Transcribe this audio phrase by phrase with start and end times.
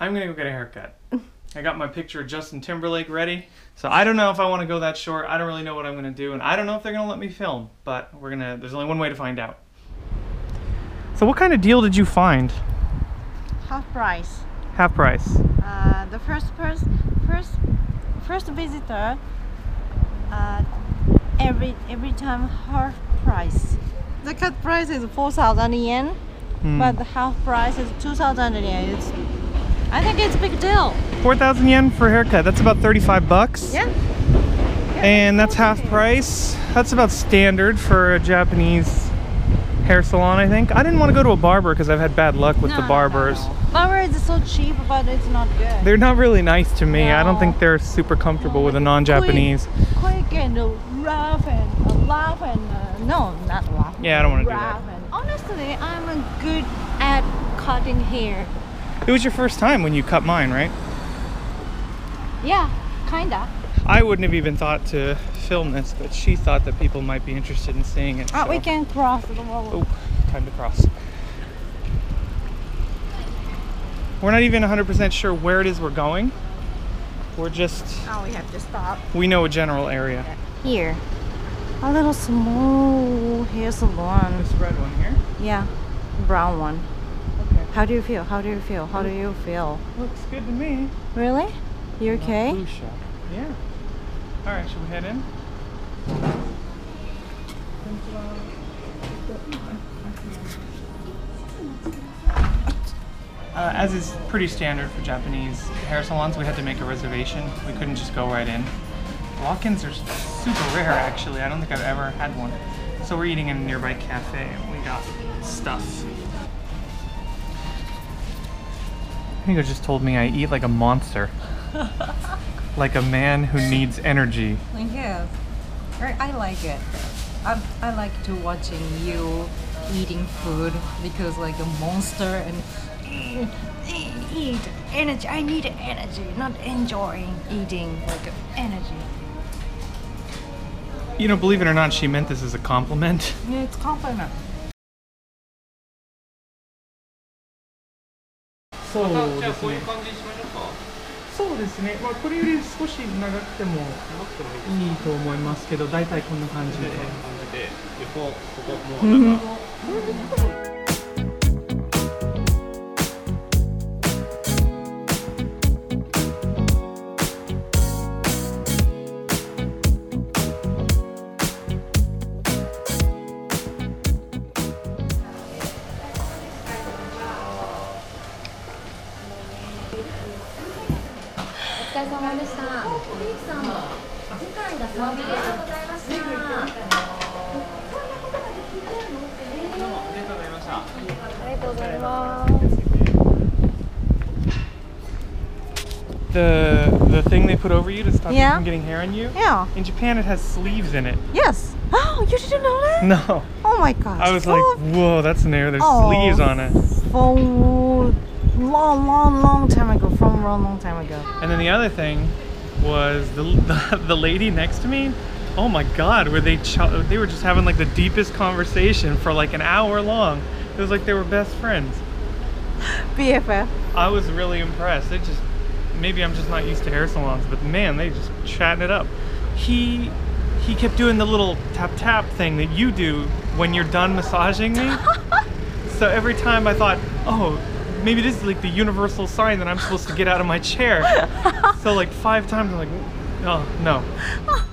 [0.00, 0.94] I'm gonna go get a haircut.
[1.54, 3.46] I got my picture of Justin Timberlake ready.
[3.76, 5.26] So I don't know if I want to go that short.
[5.26, 7.08] I don't really know what I'm gonna do, and I don't know if they're gonna
[7.08, 7.70] let me film.
[7.84, 8.56] But we're gonna.
[8.58, 9.58] There's only one way to find out.
[11.14, 12.52] So what kind of deal did you find?
[13.68, 14.40] half price.
[14.74, 15.38] Half price.
[15.64, 17.50] Uh, the first person, first,
[18.26, 19.18] first visitor,
[20.30, 20.62] uh,
[21.40, 22.94] every every time half
[23.24, 23.76] price.
[24.24, 26.08] The cut price is four thousand yen,
[26.60, 26.78] Hmm.
[26.78, 28.90] but the half price is two thousand yen.
[28.90, 29.10] It's,
[29.90, 30.90] I think it's a big deal.
[31.22, 32.44] Four thousand yen for a haircut.
[32.44, 33.72] That's about thirty-five bucks.
[33.72, 33.88] Yeah.
[34.96, 36.54] And that's half price.
[36.74, 39.08] That's about standard for a Japanese
[39.84, 40.74] hair salon, I think.
[40.74, 42.76] I didn't want to go to a barber because I've had bad luck with No,
[42.76, 43.38] the no, no, barbers.
[43.46, 43.52] no.
[43.72, 45.84] Barber is so cheap, but it's not good.
[45.84, 47.10] They're not really nice to me.
[47.10, 49.68] I don't think they're super comfortable with a non-Japanese.
[49.96, 53.94] quick and uh, rough and uh, laugh and uh, no, not laugh.
[54.02, 54.80] Yeah, I don't wanna do that.
[54.80, 56.64] and honestly, I'm good
[57.00, 57.22] at
[57.58, 58.46] cutting hair.
[59.06, 60.70] It was your first time when you cut mine, right?
[62.44, 62.68] Yeah,
[63.08, 63.48] kinda.
[63.86, 65.14] I wouldn't have even thought to
[65.48, 68.34] film this, but she thought that people might be interested in seeing it.
[68.34, 69.70] Uh, so- we can cross the road.
[69.72, 69.86] Oh,
[70.32, 70.86] time to cross.
[74.20, 76.32] We're not even 100% sure where it is we're going.
[77.36, 80.24] We're just, Oh, we have to stop we know a general area.
[80.64, 80.96] here.
[81.82, 84.38] A little small hair salon.
[84.38, 85.14] This red one here.
[85.38, 85.66] Yeah,
[86.26, 86.80] brown one.
[87.76, 88.24] How do you feel?
[88.24, 88.86] How do you feel?
[88.86, 89.78] How do you feel?
[89.98, 90.88] Looks good to me.
[91.14, 91.52] Really?
[92.00, 92.52] You okay?
[93.30, 93.52] Yeah.
[94.46, 95.22] All right, should we head in?
[103.54, 105.60] Uh, as is pretty standard for Japanese
[105.90, 107.44] hair salons, we had to make a reservation.
[107.66, 108.64] We couldn't just go right in.
[109.42, 111.42] Walk-ins are super rare, actually.
[111.42, 112.52] I don't think I've ever had one.
[113.04, 115.02] So we're eating in a nearby cafe, and we got
[115.42, 116.06] stuff.
[119.46, 121.30] Nico just told me I eat like a monster.
[122.76, 124.58] like a man who needs energy.
[124.76, 125.28] Yes,
[126.00, 126.80] I like it.
[127.44, 129.48] I, I like to watching you
[129.94, 132.62] eating food because like a monster and
[133.08, 133.48] eat,
[134.34, 134.60] eat
[134.92, 135.28] energy.
[135.28, 138.96] I need energy, not enjoying eating like energy.
[141.18, 143.32] You know, believe it or not, she meant this as a compliment.
[143.48, 144.30] Yeah, it's compliment.
[148.96, 149.60] そうじゃあですね。
[149.60, 150.72] こういう感じにしましょうか。
[151.36, 152.00] そうですね。
[152.00, 156.88] まあこれより少し長くてもいいと思いますけど、大体こんな感じで。
[156.88, 156.96] 感
[157.52, 157.68] じで
[158.16, 158.32] 横こ
[158.64, 158.72] こ
[159.04, 159.65] もうなんか。
[179.95, 179.95] お
[181.93, 182.63] 疲れ様でした。
[182.87, 183.63] おみゆきさん、
[184.37, 186.17] 次回がサービスでございました。
[190.77, 190.83] あ
[191.49, 192.51] りがとうございます。
[196.33, 198.55] The the thing they put over you to stop you Yeah.
[198.55, 199.29] from getting hair on you.
[199.35, 199.65] Yeah.
[199.75, 201.17] In Japan, it has sleeves in it.
[201.33, 201.73] Yes.
[201.93, 203.03] Oh, you didn't know that?
[203.03, 203.43] No.
[203.65, 204.19] Oh my gosh.
[204.21, 205.71] I was like, Oh, whoa, that's an air.
[205.71, 206.07] There's Oh.
[206.09, 206.71] sleeves on it.
[207.11, 208.13] for
[208.58, 210.08] long, long, long time ago.
[210.16, 211.22] From a long, long time ago.
[211.42, 212.28] And then the other thing
[212.82, 215.12] was the the, the lady next to me.
[215.56, 216.78] Oh my God, were they ch-
[217.08, 220.42] they were just having like the deepest conversation for like an hour long.
[220.76, 221.96] It was like they were best friends.
[223.16, 223.68] BFF.
[223.94, 225.10] I was really impressed.
[225.12, 225.40] It just
[225.98, 229.06] maybe I'm just not used to hair salons, but man, they just chatting it up.
[229.54, 230.10] He
[230.66, 233.22] he kept doing the little tap tap thing that you do
[233.56, 234.94] when you're done massaging me.
[235.88, 237.58] so every time I thought, oh,
[238.06, 240.60] maybe this is like the universal sign that I'm supposed to get out of my
[240.60, 241.02] chair.
[241.82, 242.88] so like five times I'm like,
[243.42, 244.62] oh no.